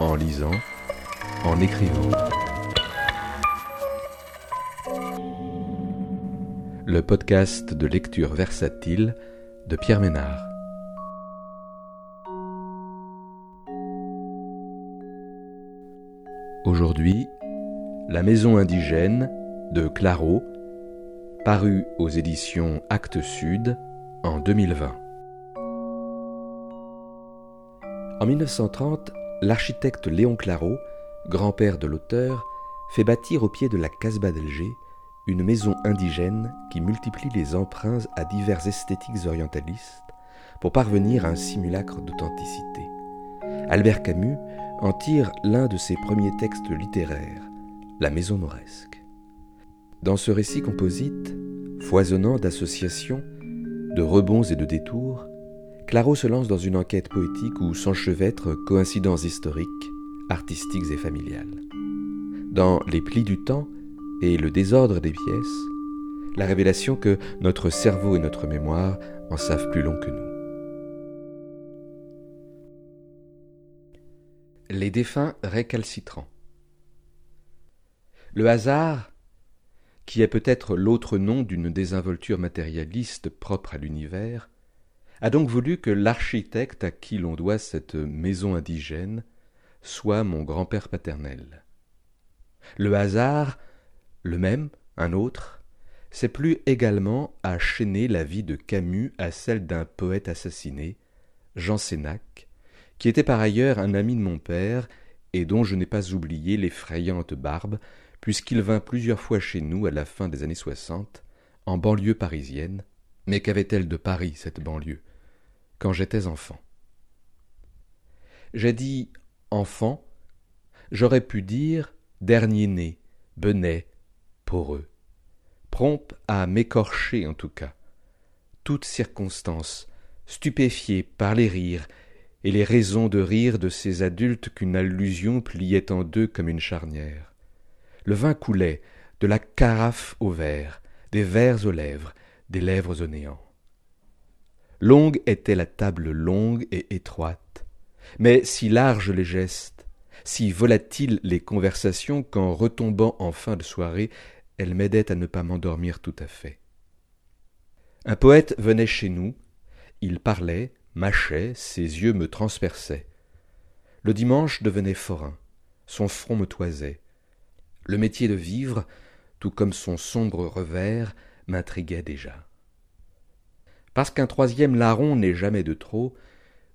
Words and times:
en 0.00 0.14
lisant, 0.14 0.50
en 1.44 1.60
écrivant. 1.60 2.10
Le 6.84 7.00
podcast 7.00 7.72
de 7.74 7.86
lecture 7.86 8.34
versatile 8.34 9.14
de 9.66 9.76
Pierre 9.76 10.00
Ménard. 10.00 10.42
Aujourd'hui, 16.64 17.28
La 18.08 18.22
maison 18.22 18.56
indigène 18.56 19.30
de 19.72 19.88
Claro, 19.88 20.42
paru 21.44 21.84
aux 21.98 22.08
éditions 22.08 22.80
Actes 22.88 23.20
Sud 23.20 23.76
en 24.22 24.38
2020. 24.38 24.94
En 28.20 28.26
1930, 28.26 29.12
l'architecte 29.42 30.06
Léon 30.06 30.36
Claro, 30.36 30.76
grand-père 31.28 31.78
de 31.78 31.86
l'auteur, 31.86 32.46
fait 32.90 33.04
bâtir 33.04 33.42
au 33.42 33.48
pied 33.48 33.68
de 33.68 33.76
la 33.76 33.88
Casbah 33.88 34.32
d'Alger 34.32 34.70
une 35.26 35.42
maison 35.42 35.74
indigène 35.84 36.54
qui 36.70 36.80
multiplie 36.80 37.28
les 37.34 37.56
emprunts 37.56 37.98
à 38.16 38.24
divers 38.24 38.66
esthétiques 38.66 39.26
orientalistes 39.26 40.02
pour 40.60 40.72
parvenir 40.72 41.24
à 41.24 41.30
un 41.30 41.36
simulacre 41.36 42.00
d'authenticité. 42.00 42.82
Albert 43.68 44.02
Camus 44.02 44.36
en 44.80 44.92
tire 44.92 45.32
l'un 45.42 45.66
de 45.66 45.76
ses 45.76 45.96
premiers 45.96 46.36
textes 46.38 46.70
littéraires, 46.70 47.42
La 47.98 48.10
maison 48.10 48.38
mauresque. 48.38 49.02
Dans 50.02 50.16
ce 50.16 50.30
récit 50.30 50.62
composite, 50.62 51.34
foisonnant 51.80 52.36
d'associations, 52.36 53.22
de 53.96 54.02
rebonds 54.02 54.42
et 54.42 54.54
de 54.54 54.66
détours, 54.66 55.26
Claro 55.86 56.16
se 56.16 56.26
lance 56.26 56.48
dans 56.48 56.58
une 56.58 56.76
enquête 56.76 57.08
poétique 57.08 57.60
où 57.60 57.72
s'enchevêtrent 57.72 58.54
coïncidences 58.66 59.22
historiques, 59.22 59.92
artistiques 60.28 60.90
et 60.90 60.96
familiales. 60.96 61.62
Dans 62.50 62.80
les 62.88 63.00
plis 63.00 63.22
du 63.22 63.38
temps 63.44 63.68
et 64.20 64.36
le 64.36 64.50
désordre 64.50 64.98
des 64.98 65.12
pièces, 65.12 65.56
la 66.36 66.44
révélation 66.44 66.96
que 66.96 67.18
notre 67.40 67.70
cerveau 67.70 68.16
et 68.16 68.18
notre 68.18 68.48
mémoire 68.48 68.98
en 69.30 69.36
savent 69.36 69.70
plus 69.70 69.82
long 69.82 69.96
que 70.00 70.10
nous. 70.10 70.26
Les 74.70 74.90
défunts 74.90 75.36
récalcitrants. 75.44 76.26
Le 78.34 78.48
hasard, 78.48 79.12
qui 80.04 80.20
est 80.20 80.28
peut-être 80.28 80.76
l'autre 80.76 81.16
nom 81.16 81.42
d'une 81.42 81.70
désinvolture 81.70 82.40
matérialiste 82.40 83.28
propre 83.28 83.74
à 83.74 83.78
l'univers, 83.78 84.50
a 85.20 85.30
donc 85.30 85.48
voulu 85.48 85.78
que 85.78 85.90
l'architecte 85.90 86.84
à 86.84 86.90
qui 86.90 87.18
l'on 87.18 87.34
doit 87.34 87.58
cette 87.58 87.94
maison 87.94 88.54
indigène 88.54 89.24
soit 89.82 90.24
mon 90.24 90.42
grand-père 90.42 90.88
paternel. 90.88 91.64
Le 92.76 92.94
hasard, 92.94 93.58
le 94.22 94.38
même, 94.38 94.70
un 94.96 95.12
autre, 95.12 95.62
s'est 96.10 96.28
plu 96.28 96.58
également 96.66 97.34
à 97.42 97.58
chaîner 97.58 98.08
la 98.08 98.24
vie 98.24 98.42
de 98.42 98.56
Camus 98.56 99.12
à 99.18 99.30
celle 99.30 99.66
d'un 99.66 99.84
poète 99.84 100.28
assassiné, 100.28 100.96
Jean 101.54 101.78
Sénac, 101.78 102.48
qui 102.98 103.08
était 103.08 103.22
par 103.22 103.40
ailleurs 103.40 103.78
un 103.78 103.94
ami 103.94 104.16
de 104.16 104.20
mon 104.20 104.38
père 104.38 104.88
et 105.32 105.44
dont 105.44 105.64
je 105.64 105.76
n'ai 105.76 105.86
pas 105.86 106.12
oublié 106.12 106.56
l'effrayante 106.56 107.34
barbe, 107.34 107.78
puisqu'il 108.20 108.62
vint 108.62 108.80
plusieurs 108.80 109.20
fois 109.20 109.40
chez 109.40 109.60
nous 109.60 109.86
à 109.86 109.90
la 109.90 110.04
fin 110.04 110.28
des 110.28 110.42
années 110.42 110.54
soixante, 110.54 111.22
en 111.66 111.78
banlieue 111.78 112.14
parisienne, 112.14 112.82
mais 113.26 113.40
qu'avait-elle 113.40 113.88
de 113.88 113.96
Paris, 113.96 114.32
cette 114.36 114.60
banlieue, 114.60 115.02
quand 115.78 115.92
j'étais 115.92 116.26
enfant 116.26 116.60
J'ai 118.54 118.72
dit 118.72 119.10
enfant, 119.50 120.04
j'aurais 120.90 121.20
pu 121.20 121.42
dire 121.42 121.94
dernier-né, 122.20 122.98
benet, 123.36 123.86
poreux, 124.44 124.88
prompt 125.70 126.14
à 126.28 126.46
m'écorcher 126.46 127.26
en 127.26 127.34
tout 127.34 127.48
cas, 127.48 127.74
toute 128.64 128.84
circonstance, 128.84 129.88
stupéfiée 130.26 131.02
par 131.02 131.34
les 131.34 131.48
rires 131.48 131.86
et 132.44 132.50
les 132.50 132.64
raisons 132.64 133.08
de 133.08 133.20
rire 133.20 133.58
de 133.58 133.68
ces 133.68 134.02
adultes 134.02 134.50
qu'une 134.54 134.76
allusion 134.76 135.40
pliait 135.40 135.90
en 135.92 136.04
deux 136.04 136.26
comme 136.26 136.48
une 136.48 136.60
charnière. 136.60 137.32
Le 138.04 138.14
vin 138.14 138.34
coulait, 138.34 138.82
de 139.20 139.26
la 139.26 139.38
carafe 139.38 140.14
au 140.20 140.30
verre, 140.30 140.82
des 141.12 141.24
verres 141.24 141.66
aux 141.66 141.72
lèvres, 141.72 142.14
des 142.50 142.60
lèvres 142.60 143.02
au 143.02 143.06
néant. 143.06 143.40
Longue 144.80 145.22
était 145.26 145.54
la 145.54 145.66
table 145.66 146.10
longue 146.10 146.66
et 146.70 146.94
étroite, 146.94 147.64
mais 148.18 148.44
si 148.44 148.68
larges 148.68 149.10
les 149.10 149.24
gestes, 149.24 149.86
si 150.24 150.52
volatiles 150.52 151.18
les 151.22 151.40
conversations 151.40 152.22
qu'en 152.22 152.52
retombant 152.52 153.16
en 153.18 153.32
fin 153.32 153.56
de 153.56 153.62
soirée, 153.62 154.10
elles 154.58 154.74
m'aidaient 154.74 155.10
à 155.10 155.14
ne 155.14 155.26
pas 155.26 155.42
m'endormir 155.42 156.00
tout 156.00 156.14
à 156.18 156.26
fait. 156.26 156.58
Un 158.04 158.16
poète 158.16 158.54
venait 158.58 158.86
chez 158.86 159.08
nous, 159.08 159.34
il 160.02 160.20
parlait, 160.20 160.72
mâchait, 160.94 161.52
ses 161.54 161.82
yeux 161.82 162.12
me 162.12 162.28
transperçaient. 162.28 163.06
Le 164.02 164.12
dimanche 164.14 164.62
devenait 164.62 164.94
forain, 164.94 165.38
son 165.86 166.06
front 166.06 166.36
me 166.36 166.46
toisait. 166.46 167.00
Le 167.84 167.98
métier 167.98 168.28
de 168.28 168.34
vivre, 168.34 168.86
tout 169.40 169.50
comme 169.50 169.72
son 169.72 169.96
sombre 169.96 170.46
revers, 170.46 171.14
m'intriguait 171.46 172.02
déjà. 172.02 172.46
Parce 173.96 174.10
qu'un 174.10 174.26
troisième 174.26 174.74
larron 174.74 175.16
n'est 175.16 175.32
jamais 175.32 175.62
de 175.62 175.72
trop, 175.72 176.12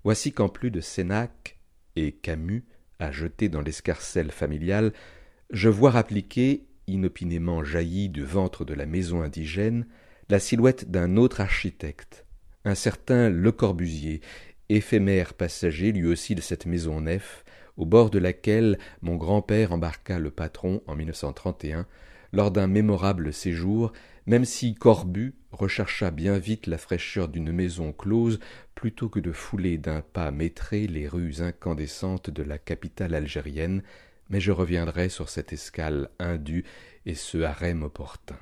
voici 0.02 0.32
qu'en 0.32 0.48
plus 0.48 0.72
de 0.72 0.80
Sénac 0.80 1.56
et 1.94 2.10
Camus 2.10 2.64
à 2.98 3.12
jeter 3.12 3.48
dans 3.48 3.60
l'escarcelle 3.60 4.32
familiale, 4.32 4.92
je 5.52 5.68
vois 5.68 5.94
appliquer, 5.94 6.66
inopinément 6.88 7.62
jailli 7.62 8.08
du 8.08 8.24
ventre 8.24 8.64
de 8.64 8.74
la 8.74 8.86
maison 8.86 9.22
indigène, 9.22 9.86
la 10.30 10.40
silhouette 10.40 10.90
d'un 10.90 11.16
autre 11.16 11.40
architecte, 11.40 12.26
un 12.64 12.74
certain 12.74 13.30
Le 13.30 13.52
Corbusier, 13.52 14.20
éphémère 14.68 15.34
passager 15.34 15.92
lui 15.92 16.08
aussi 16.08 16.34
de 16.34 16.40
cette 16.40 16.66
maison 16.66 17.02
nef, 17.02 17.44
au 17.76 17.86
bord 17.86 18.10
de 18.10 18.18
laquelle 18.18 18.80
mon 19.00 19.14
grand-père 19.14 19.70
embarqua 19.70 20.18
le 20.18 20.32
patron 20.32 20.82
en 20.88 20.96
1931, 20.96 21.86
lors 22.32 22.50
d'un 22.50 22.66
mémorable 22.66 23.32
séjour, 23.32 23.92
même 24.26 24.44
si 24.44 24.74
Corbu 24.74 25.34
rechercha 25.50 26.10
bien 26.10 26.38
vite 26.38 26.66
la 26.66 26.78
fraîcheur 26.78 27.28
d'une 27.28 27.52
maison 27.52 27.92
close 27.92 28.38
plutôt 28.74 29.08
que 29.08 29.20
de 29.20 29.32
fouler 29.32 29.78
d'un 29.78 30.00
pas 30.00 30.30
maîtré 30.30 30.86
les 30.86 31.08
rues 31.08 31.40
incandescentes 31.40 32.30
de 32.30 32.42
la 32.42 32.58
capitale 32.58 33.14
algérienne, 33.14 33.82
mais 34.30 34.40
je 34.40 34.52
reviendrai 34.52 35.08
sur 35.08 35.28
cette 35.28 35.52
escale 35.52 36.08
indue 36.18 36.64
et 37.04 37.14
ce 37.14 37.38
harem 37.38 37.82
opportun. 37.82 38.38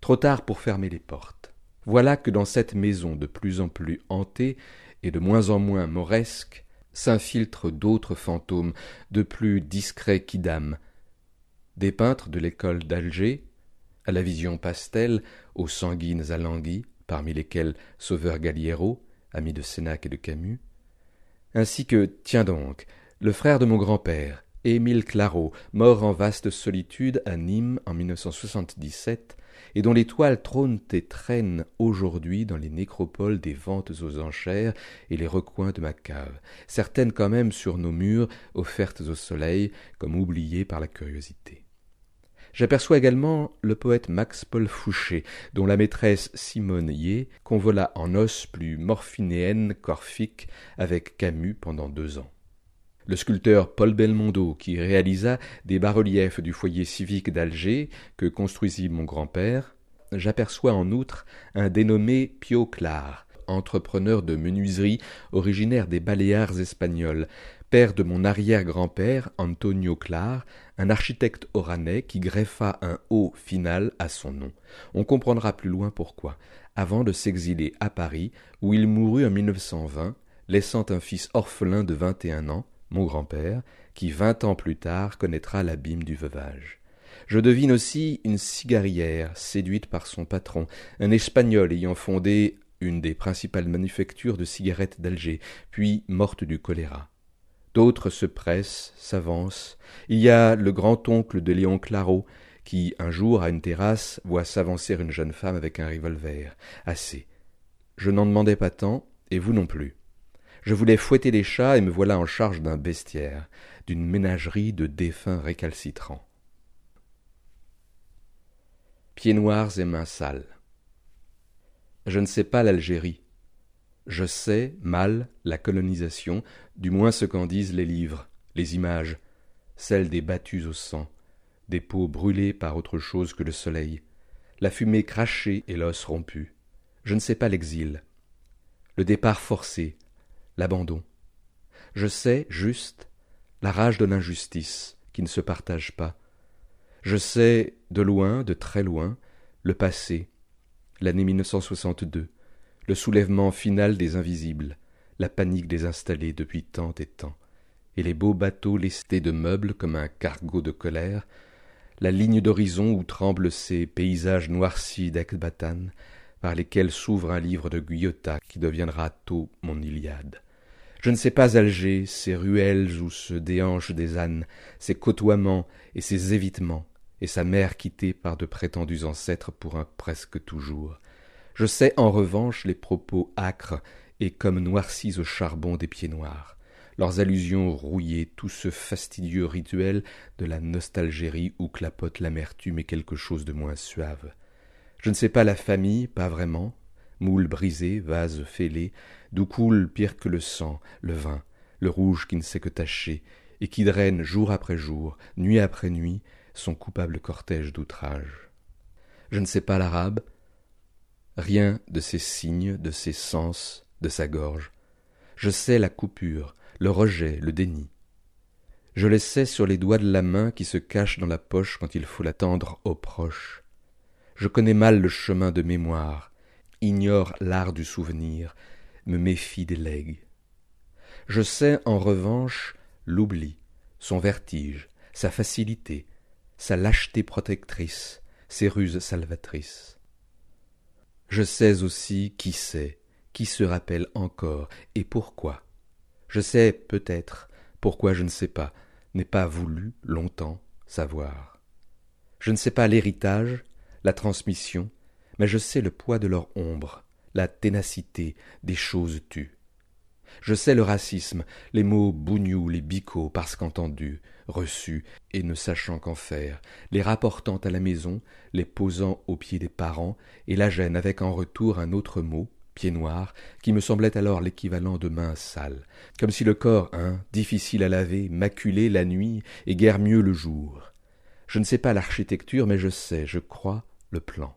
Trop 0.00 0.16
tard 0.16 0.44
pour 0.44 0.60
fermer 0.60 0.88
les 0.88 0.98
portes. 0.98 1.52
Voilà 1.86 2.16
que 2.16 2.30
dans 2.30 2.44
cette 2.44 2.74
maison 2.74 3.16
de 3.16 3.26
plus 3.26 3.60
en 3.60 3.68
plus 3.68 4.00
hantée 4.08 4.56
et 5.02 5.10
de 5.10 5.18
moins 5.18 5.50
en 5.50 5.58
moins 5.58 5.86
mauresque 5.86 6.64
s'infiltrent 6.92 7.70
d'autres 7.70 8.14
fantômes, 8.14 8.72
de 9.10 9.22
plus 9.22 9.60
discrets 9.60 10.24
qu'idam. 10.24 10.76
Des 11.76 11.92
peintres 11.92 12.30
de 12.30 12.38
l'école 12.38 12.84
d'Alger, 12.84 13.45
à 14.06 14.12
la 14.12 14.22
vision 14.22 14.58
pastel, 14.58 15.22
aux 15.54 15.68
sanguines 15.68 16.32
alanguies, 16.32 16.84
parmi 17.06 17.34
lesquels 17.34 17.74
Sauveur 17.98 18.38
Galliero, 18.38 19.02
ami 19.32 19.52
de 19.52 19.62
Sénac 19.62 20.06
et 20.06 20.08
de 20.08 20.16
Camus, 20.16 20.60
ainsi 21.54 21.86
que, 21.86 22.06
tiens 22.24 22.44
donc, 22.44 22.86
le 23.20 23.32
frère 23.32 23.58
de 23.58 23.64
mon 23.64 23.76
grand-père, 23.76 24.44
Émile 24.64 25.04
Claro, 25.04 25.52
mort 25.72 26.02
en 26.02 26.12
vaste 26.12 26.50
solitude 26.50 27.22
à 27.24 27.36
Nîmes 27.36 27.80
en 27.86 27.94
1977, 27.94 29.36
et 29.74 29.82
dont 29.82 29.92
les 29.92 30.06
toiles 30.06 30.42
trônent 30.42 30.80
et 30.92 31.04
traînent 31.04 31.64
aujourd'hui 31.78 32.46
dans 32.46 32.56
les 32.56 32.70
nécropoles 32.70 33.40
des 33.40 33.54
ventes 33.54 33.90
aux 34.02 34.18
enchères 34.18 34.74
et 35.10 35.16
les 35.16 35.26
recoins 35.26 35.70
de 35.70 35.80
ma 35.80 35.92
cave, 35.92 36.40
certaines 36.66 37.12
quand 37.12 37.28
même 37.28 37.52
sur 37.52 37.78
nos 37.78 37.92
murs, 37.92 38.28
offertes 38.54 39.02
au 39.02 39.14
soleil, 39.14 39.70
comme 39.98 40.16
oubliées 40.16 40.64
par 40.64 40.80
la 40.80 40.88
curiosité. 40.88 41.65
J'aperçois 42.56 42.96
également 42.96 43.52
le 43.60 43.74
poète 43.74 44.08
Max 44.08 44.46
Paul 44.46 44.66
Fouché, 44.66 45.24
dont 45.52 45.66
la 45.66 45.76
maîtresse 45.76 46.30
Simone 46.32 46.88
Yé 46.88 47.28
convola 47.44 47.92
en 47.94 48.14
os 48.14 48.46
plus 48.46 48.78
morphinéenne 48.78 49.74
qu'orphique 49.74 50.48
avec 50.78 51.18
Camus 51.18 51.52
pendant 51.52 51.90
deux 51.90 52.16
ans. 52.16 52.32
Le 53.04 53.14
sculpteur 53.14 53.74
Paul 53.74 53.92
Belmondo, 53.92 54.54
qui 54.54 54.80
réalisa 54.80 55.38
des 55.66 55.78
bas-reliefs 55.78 56.40
du 56.40 56.54
foyer 56.54 56.86
civique 56.86 57.30
d'Alger 57.30 57.90
que 58.16 58.24
construisit 58.24 58.88
mon 58.88 59.04
grand-père, 59.04 59.76
j'aperçois 60.12 60.72
en 60.72 60.90
outre 60.92 61.26
un 61.54 61.68
dénommé 61.68 62.26
Pio 62.40 62.64
Clar, 62.64 63.25
entrepreneur 63.46 64.22
de 64.22 64.36
menuiserie 64.36 65.00
originaire 65.32 65.86
des 65.86 66.00
Baléares 66.00 66.60
espagnols, 66.60 67.28
père 67.70 67.94
de 67.94 68.02
mon 68.02 68.24
arrière-grand-père 68.24 69.30
Antonio 69.38 69.96
Clar, 69.96 70.46
un 70.78 70.90
architecte 70.90 71.48
oranais 71.54 72.02
qui 72.02 72.20
greffa 72.20 72.78
un 72.82 72.98
haut 73.10 73.32
final 73.34 73.92
à 73.98 74.08
son 74.08 74.32
nom. 74.32 74.52
On 74.94 75.04
comprendra 75.04 75.56
plus 75.56 75.70
loin 75.70 75.90
pourquoi, 75.90 76.36
avant 76.76 77.04
de 77.04 77.12
s'exiler 77.12 77.72
à 77.80 77.90
Paris, 77.90 78.32
où 78.62 78.74
il 78.74 78.86
mourut 78.86 79.26
en 79.26 79.30
1920, 79.30 80.14
laissant 80.48 80.86
un 80.90 81.00
fils 81.00 81.28
orphelin 81.34 81.84
de 81.84 81.94
vingt 81.94 82.24
et 82.24 82.32
un 82.32 82.48
ans, 82.48 82.66
mon 82.90 83.04
grand-père, 83.04 83.62
qui 83.94 84.10
vingt 84.10 84.44
ans 84.44 84.54
plus 84.54 84.76
tard 84.76 85.18
connaîtra 85.18 85.62
l'abîme 85.62 86.04
du 86.04 86.14
veuvage. 86.14 86.80
Je 87.26 87.40
devine 87.40 87.72
aussi 87.72 88.20
une 88.24 88.38
cigarière 88.38 89.36
séduite 89.36 89.86
par 89.86 90.06
son 90.06 90.24
patron, 90.24 90.66
un 91.00 91.10
Espagnol 91.10 91.72
ayant 91.72 91.94
fondé 91.94 92.58
une 92.80 93.00
des 93.00 93.14
principales 93.14 93.68
manufactures 93.68 94.36
de 94.36 94.44
cigarettes 94.44 95.00
d'Alger, 95.00 95.40
puis 95.70 96.04
morte 96.08 96.44
du 96.44 96.58
choléra. 96.58 97.10
D'autres 97.74 98.10
se 98.10 98.26
pressent, 98.26 98.94
s'avancent. 98.96 99.76
Il 100.08 100.18
y 100.18 100.30
a 100.30 100.56
le 100.56 100.72
grand-oncle 100.72 101.42
de 101.42 101.52
Léon 101.52 101.78
Claro, 101.78 102.24
qui, 102.64 102.94
un 102.98 103.10
jour, 103.10 103.42
à 103.42 103.50
une 103.50 103.60
terrasse, 103.60 104.20
voit 104.24 104.44
s'avancer 104.44 104.94
une 104.94 105.10
jeune 105.10 105.32
femme 105.32 105.56
avec 105.56 105.78
un 105.78 105.88
revolver. 105.88 106.56
Assez. 106.86 107.26
Je 107.96 108.10
n'en 108.10 108.26
demandais 108.26 108.56
pas 108.56 108.70
tant, 108.70 109.06
et 109.30 109.38
vous 109.38 109.52
non 109.52 109.66
plus. 109.66 109.96
Je 110.62 110.74
voulais 110.74 110.96
fouetter 110.96 111.30
les 111.30 111.44
chats 111.44 111.76
et 111.76 111.80
me 111.80 111.90
voilà 111.90 112.18
en 112.18 112.26
charge 112.26 112.60
d'un 112.60 112.76
bestiaire, 112.76 113.48
d'une 113.86 114.04
ménagerie 114.04 114.72
de 114.72 114.86
défunts 114.86 115.40
récalcitrants. 115.40 116.26
Pieds 119.14 119.34
noirs 119.34 119.78
et 119.78 119.84
mains 119.84 120.04
sales. 120.04 120.55
Je 122.06 122.20
ne 122.20 122.26
sais 122.26 122.44
pas 122.44 122.62
l'Algérie. 122.62 123.20
Je 124.06 124.24
sais 124.24 124.76
mal 124.80 125.28
la 125.44 125.58
colonisation, 125.58 126.44
du 126.76 126.90
moins 126.90 127.10
ce 127.10 127.24
qu'en 127.24 127.46
disent 127.46 127.74
les 127.74 127.84
livres, 127.84 128.28
les 128.54 128.76
images, 128.76 129.18
celles 129.76 130.08
des 130.08 130.20
battus 130.20 130.66
au 130.66 130.72
sang, 130.72 131.10
des 131.68 131.80
peaux 131.80 132.06
brûlées 132.06 132.52
par 132.52 132.76
autre 132.76 132.98
chose 132.98 133.34
que 133.34 133.42
le 133.42 133.50
soleil, 133.50 134.02
la 134.60 134.70
fumée 134.70 135.02
crachée 135.02 135.64
et 135.66 135.76
l'os 135.76 136.04
rompu. 136.04 136.54
Je 137.02 137.14
ne 137.14 137.20
sais 137.20 137.34
pas 137.34 137.48
l'exil, 137.48 138.04
le 138.96 139.04
départ 139.04 139.40
forcé, 139.40 139.98
l'abandon. 140.56 141.02
Je 141.94 142.06
sais, 142.06 142.46
juste, 142.48 143.08
la 143.62 143.72
rage 143.72 143.98
de 143.98 144.04
l'injustice 144.04 144.96
qui 145.12 145.22
ne 145.22 145.28
se 145.28 145.40
partage 145.40 145.92
pas. 145.96 146.16
Je 147.02 147.16
sais, 147.16 147.74
de 147.90 148.02
loin, 148.02 148.44
de 148.44 148.54
très 148.54 148.84
loin, 148.84 149.18
le 149.64 149.74
passé, 149.74 150.28
l'année 151.00 151.24
1962, 151.24 152.28
le 152.86 152.94
soulèvement 152.94 153.50
final 153.50 153.96
des 153.96 154.16
invisibles, 154.16 154.78
la 155.18 155.28
panique 155.28 155.68
des 155.68 155.84
installés 155.84 156.32
depuis 156.32 156.62
tant 156.62 156.94
et 156.98 157.06
tant, 157.06 157.36
et 157.96 158.02
les 158.02 158.14
beaux 158.14 158.34
bateaux 158.34 158.76
lestés 158.76 159.20
de 159.20 159.30
meubles 159.30 159.74
comme 159.74 159.96
un 159.96 160.08
cargo 160.08 160.60
de 160.60 160.70
colère, 160.70 161.26
la 162.00 162.10
ligne 162.10 162.40
d'horizon 162.40 162.92
où 162.92 163.02
tremblent 163.02 163.50
ces 163.50 163.86
paysages 163.86 164.50
noircis 164.50 165.10
d'Ekbatan, 165.10 165.86
par 166.40 166.54
lesquels 166.54 166.90
s'ouvre 166.90 167.30
un 167.30 167.40
livre 167.40 167.70
de 167.70 167.80
Guyotat 167.80 168.40
qui 168.48 168.58
deviendra 168.58 169.10
tôt 169.10 169.50
mon 169.62 169.80
Iliade. 169.80 170.42
Je 171.02 171.10
ne 171.10 171.16
sais 171.16 171.30
pas 171.30 171.56
Alger, 171.56 172.06
ces 172.06 172.34
ruelles 172.34 173.00
où 173.00 173.10
se 173.10 173.34
déhanchent 173.34 173.92
des 173.92 174.18
ânes, 174.18 174.46
ces 174.78 174.94
côtoiements 174.94 175.66
et 175.94 176.00
ces 176.00 176.34
évitements, 176.34 176.86
et 177.20 177.26
sa 177.26 177.44
mère 177.44 177.76
quittée 177.76 178.12
par 178.12 178.36
de 178.36 178.46
prétendus 178.46 179.04
ancêtres 179.04 179.52
pour 179.52 179.76
un 179.76 179.88
presque 179.96 180.44
toujours. 180.44 181.00
Je 181.54 181.66
sais 181.66 181.94
en 181.96 182.10
revanche 182.10 182.64
les 182.64 182.74
propos 182.74 183.32
âcres 183.38 183.82
et 184.20 184.30
comme 184.30 184.60
noircis 184.60 185.18
au 185.18 185.24
charbon 185.24 185.76
des 185.76 185.86
pieds 185.86 186.08
noirs 186.08 186.56
leurs 186.98 187.20
allusions 187.20 187.74
rouillées, 187.74 188.26
tout 188.36 188.48
ce 188.48 188.70
fastidieux 188.70 189.46
rituel 189.46 190.02
de 190.38 190.46
la 190.46 190.60
nostalgérie 190.60 191.54
où 191.58 191.68
clapote 191.68 192.20
l'amertume 192.20 192.78
et 192.78 192.84
quelque 192.84 193.16
chose 193.16 193.44
de 193.44 193.52
moins 193.52 193.76
suave. 193.76 194.32
Je 194.98 195.10
ne 195.10 195.14
sais 195.14 195.28
pas 195.28 195.44
la 195.44 195.56
famille, 195.56 196.06
pas 196.06 196.28
vraiment, 196.28 196.74
moule 197.20 197.48
brisé, 197.48 198.00
vase 198.00 198.44
fêlé, 198.44 198.92
d'où 199.32 199.46
coule 199.46 199.90
pire 199.92 200.16
que 200.16 200.28
le 200.28 200.40
sang, 200.40 200.80
le 201.00 201.12
vin, 201.12 201.42
le 201.80 201.90
rouge 201.90 202.26
qui 202.26 202.36
ne 202.36 202.42
sait 202.42 202.60
que 202.60 202.68
tacher, 202.68 203.22
et 203.60 203.68
qui 203.68 203.84
draine 203.84 204.22
jour 204.22 204.50
après 204.50 204.76
jour, 204.76 205.18
nuit 205.36 205.60
après 205.60 205.90
nuit, 205.90 206.22
son 206.56 206.74
coupable 206.74 207.20
cortège 207.20 207.72
d'outrage. 207.72 208.50
Je 209.30 209.40
ne 209.40 209.46
sais 209.46 209.60
pas 209.60 209.78
l'arabe, 209.78 210.20
rien 211.36 211.80
de 211.88 212.00
ses 212.00 212.18
signes, 212.18 212.76
de 212.76 212.90
ses 212.90 213.12
sens, 213.12 213.86
de 214.00 214.08
sa 214.08 214.28
gorge. 214.28 214.72
Je 215.36 215.50
sais 215.50 215.78
la 215.78 215.88
coupure, 215.88 216.56
le 216.78 216.90
rejet, 216.90 217.38
le 217.42 217.52
déni. 217.52 217.90
Je 218.94 219.08
le 219.08 219.18
sais 219.18 219.44
sur 219.44 219.66
les 219.66 219.76
doigts 219.76 219.98
de 219.98 220.10
la 220.10 220.22
main 220.22 220.50
qui 220.50 220.64
se 220.64 220.78
cache 220.78 221.18
dans 221.18 221.26
la 221.26 221.38
poche 221.38 221.76
quand 221.78 221.94
il 221.94 222.06
faut 222.06 222.22
l'attendre 222.22 222.80
au 222.84 222.94
proche. 222.94 223.62
Je 224.36 224.48
connais 224.48 224.74
mal 224.74 225.00
le 225.00 225.08
chemin 225.08 225.52
de 225.52 225.62
mémoire, 225.62 226.32
ignore 226.80 227.34
l'art 227.40 227.72
du 227.72 227.84
souvenir, 227.84 228.54
me 229.04 229.18
méfie 229.18 229.66
des 229.66 229.76
legs. 229.76 230.18
Je 231.26 231.42
sais 231.42 231.80
en 231.84 231.98
revanche 231.98 232.74
l'oubli, 233.04 233.58
son 233.98 234.18
vertige, 234.18 234.88
sa 235.12 235.30
facilité, 235.30 236.06
sa 236.56 236.76
lâcheté 236.76 237.22
protectrice, 237.22 238.22
ses 238.48 238.68
ruses 238.68 238.98
salvatrices. 238.98 239.98
Je 241.28 241.42
sais 241.42 241.82
aussi 241.82 242.34
qui 242.38 242.52
sait, 242.52 242.98
qui 243.32 243.46
se 243.46 243.64
rappelle 243.64 244.06
encore 244.14 244.68
et 244.94 245.04
pourquoi. 245.04 245.62
Je 246.28 246.40
sais 246.40 246.72
peut-être 246.72 247.48
pourquoi 247.80 248.14
je 248.14 248.22
ne 248.22 248.28
sais 248.28 248.48
pas, 248.48 248.72
n'ai 249.14 249.24
pas 249.24 249.46
voulu 249.46 249.92
longtemps 250.02 250.62
savoir. 250.86 251.60
Je 252.38 252.50
ne 252.50 252.56
sais 252.56 252.70
pas 252.70 252.88
l'héritage, 252.88 253.64
la 254.04 254.12
transmission, 254.12 254.90
mais 255.38 255.48
je 255.48 255.58
sais 255.58 255.80
le 255.80 255.90
poids 255.90 256.18
de 256.18 256.28
leur 256.28 256.48
ombre, 256.56 257.04
la 257.34 257.48
ténacité 257.48 258.36
des 258.62 258.74
choses 258.74 259.20
tues. 259.28 259.55
Je 260.42 260.54
sais 260.54 260.74
le 260.74 260.82
racisme, 260.82 261.44
les 261.72 261.82
mots 261.82 262.12
bougnoux, 262.12 262.68
les 262.68 262.80
bicots, 262.80 263.30
parce 263.30 263.56
qu'entendus, 263.56 264.20
reçus, 264.48 265.04
et 265.32 265.42
ne 265.42 265.54
sachant 265.54 265.98
qu'en 265.98 266.14
faire, 266.14 266.60
les 266.90 267.02
rapportant 267.02 267.56
à 267.58 267.70
la 267.70 267.80
maison, 267.80 268.20
les 268.52 268.64
posant 268.64 269.22
aux 269.26 269.36
pieds 269.36 269.58
des 269.58 269.68
parents, 269.68 270.16
et 270.48 270.56
la 270.56 270.70
gêne 270.70 270.96
avec 270.96 271.22
en 271.22 271.32
retour 271.32 271.78
un 271.78 271.92
autre 271.92 272.22
mot, 272.22 272.48
pied 272.74 272.90
noir, 272.90 273.34
qui 273.62 273.72
me 273.72 273.80
semblait 273.80 274.16
alors 274.16 274.40
l'équivalent 274.40 274.98
de 274.98 275.08
main 275.08 275.34
sale, 275.34 275.86
comme 276.20 276.30
si 276.30 276.44
le 276.44 276.54
corps, 276.54 276.90
hein, 276.92 277.20
difficile 277.32 277.82
à 277.82 277.88
laver, 277.88 278.28
maculé 278.28 278.88
la 278.88 279.04
nuit 279.04 279.42
et 279.66 279.74
guère 279.74 279.98
mieux 279.98 280.20
le 280.20 280.32
jour. 280.32 280.92
Je 281.48 281.58
ne 281.58 281.64
sais 281.64 281.78
pas 281.78 281.94
l'architecture, 281.94 282.66
mais 282.66 282.78
je 282.78 282.88
sais, 282.88 283.26
je 283.26 283.38
crois, 283.38 283.84
le 284.10 284.20
plan. 284.20 284.54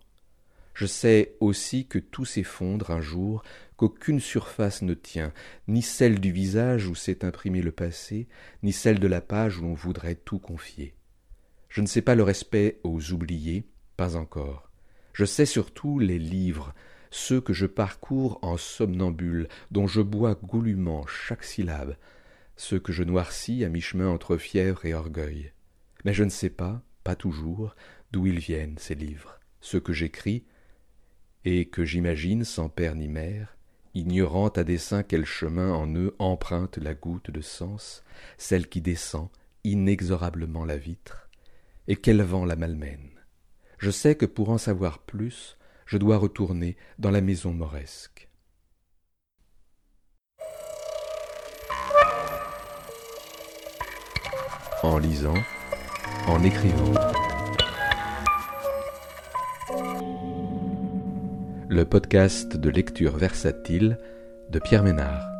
Je 0.73 0.85
sais 0.85 1.35
aussi 1.39 1.87
que 1.87 1.99
tout 1.99 2.25
s'effondre 2.25 2.91
un 2.91 3.01
jour, 3.01 3.43
qu'aucune 3.79 4.19
surface 4.19 4.81
ne 4.81 4.93
tient, 4.93 5.31
ni 5.69 5.81
celle 5.81 6.19
du 6.19 6.33
visage 6.33 6.87
où 6.87 6.95
s'est 6.95 7.23
imprimé 7.23 7.61
le 7.61 7.71
passé, 7.71 8.27
ni 8.61 8.73
celle 8.73 8.99
de 8.99 9.07
la 9.07 9.21
page 9.21 9.57
où 9.57 9.61
l'on 9.61 9.73
voudrait 9.73 10.15
tout 10.15 10.37
confier. 10.37 10.95
Je 11.69 11.79
ne 11.79 11.87
sais 11.87 12.01
pas 12.01 12.15
le 12.15 12.23
respect 12.23 12.81
aux 12.83 13.13
oubliés, 13.13 13.63
pas 13.95 14.17
encore. 14.17 14.69
Je 15.13 15.23
sais 15.23 15.45
surtout 15.45 15.97
les 15.97 16.19
livres, 16.19 16.73
ceux 17.09 17.39
que 17.39 17.53
je 17.53 17.67
parcours 17.67 18.37
en 18.41 18.57
somnambule, 18.57 19.47
dont 19.71 19.87
je 19.87 20.01
bois 20.01 20.35
goulûment 20.35 21.07
chaque 21.07 21.45
syllabe, 21.45 21.95
ceux 22.57 22.81
que 22.81 22.91
je 22.91 23.03
noircis 23.03 23.63
à 23.63 23.69
mi-chemin 23.69 24.09
entre 24.09 24.35
fièvre 24.35 24.83
et 24.83 24.93
orgueil. 24.93 25.53
Mais 26.03 26.13
je 26.13 26.25
ne 26.25 26.29
sais 26.29 26.49
pas, 26.49 26.81
pas 27.05 27.15
toujours, 27.15 27.77
d'où 28.11 28.27
ils 28.27 28.39
viennent, 28.39 28.77
ces 28.77 28.95
livres, 28.95 29.39
ceux 29.61 29.79
que 29.79 29.93
j'écris, 29.93 30.43
et 31.45 31.69
que 31.69 31.85
j'imagine 31.85 32.43
sans 32.43 32.67
père 32.67 32.95
ni 32.95 33.07
mère, 33.07 33.55
ignorant 33.93 34.49
à 34.49 34.63
dessein 34.63 35.03
quel 35.03 35.25
chemin 35.25 35.71
en 35.73 35.93
eux 35.95 36.15
emprunte 36.19 36.77
la 36.77 36.93
goutte 36.93 37.31
de 37.31 37.41
sens, 37.41 38.03
celle 38.37 38.67
qui 38.67 38.81
descend 38.81 39.29
inexorablement 39.63 40.65
la 40.65 40.77
vitre, 40.77 41.29
et 41.87 41.95
quel 41.95 42.21
vent 42.21 42.45
la 42.45 42.55
malmène. 42.55 43.09
Je 43.77 43.91
sais 43.91 44.15
que 44.15 44.25
pour 44.25 44.49
en 44.49 44.57
savoir 44.57 44.99
plus, 44.99 45.57
je 45.85 45.97
dois 45.97 46.17
retourner 46.17 46.77
dans 46.99 47.11
la 47.11 47.21
maison 47.21 47.51
mauresque. 47.53 48.29
En 54.83 54.97
lisant, 54.97 55.33
en 56.27 56.43
écrivant. 56.43 57.08
Le 61.71 61.85
podcast 61.85 62.57
de 62.57 62.67
lecture 62.71 63.15
versatile 63.15 63.99
de 64.49 64.57
Pierre 64.57 64.81
Ménard. 64.81 65.38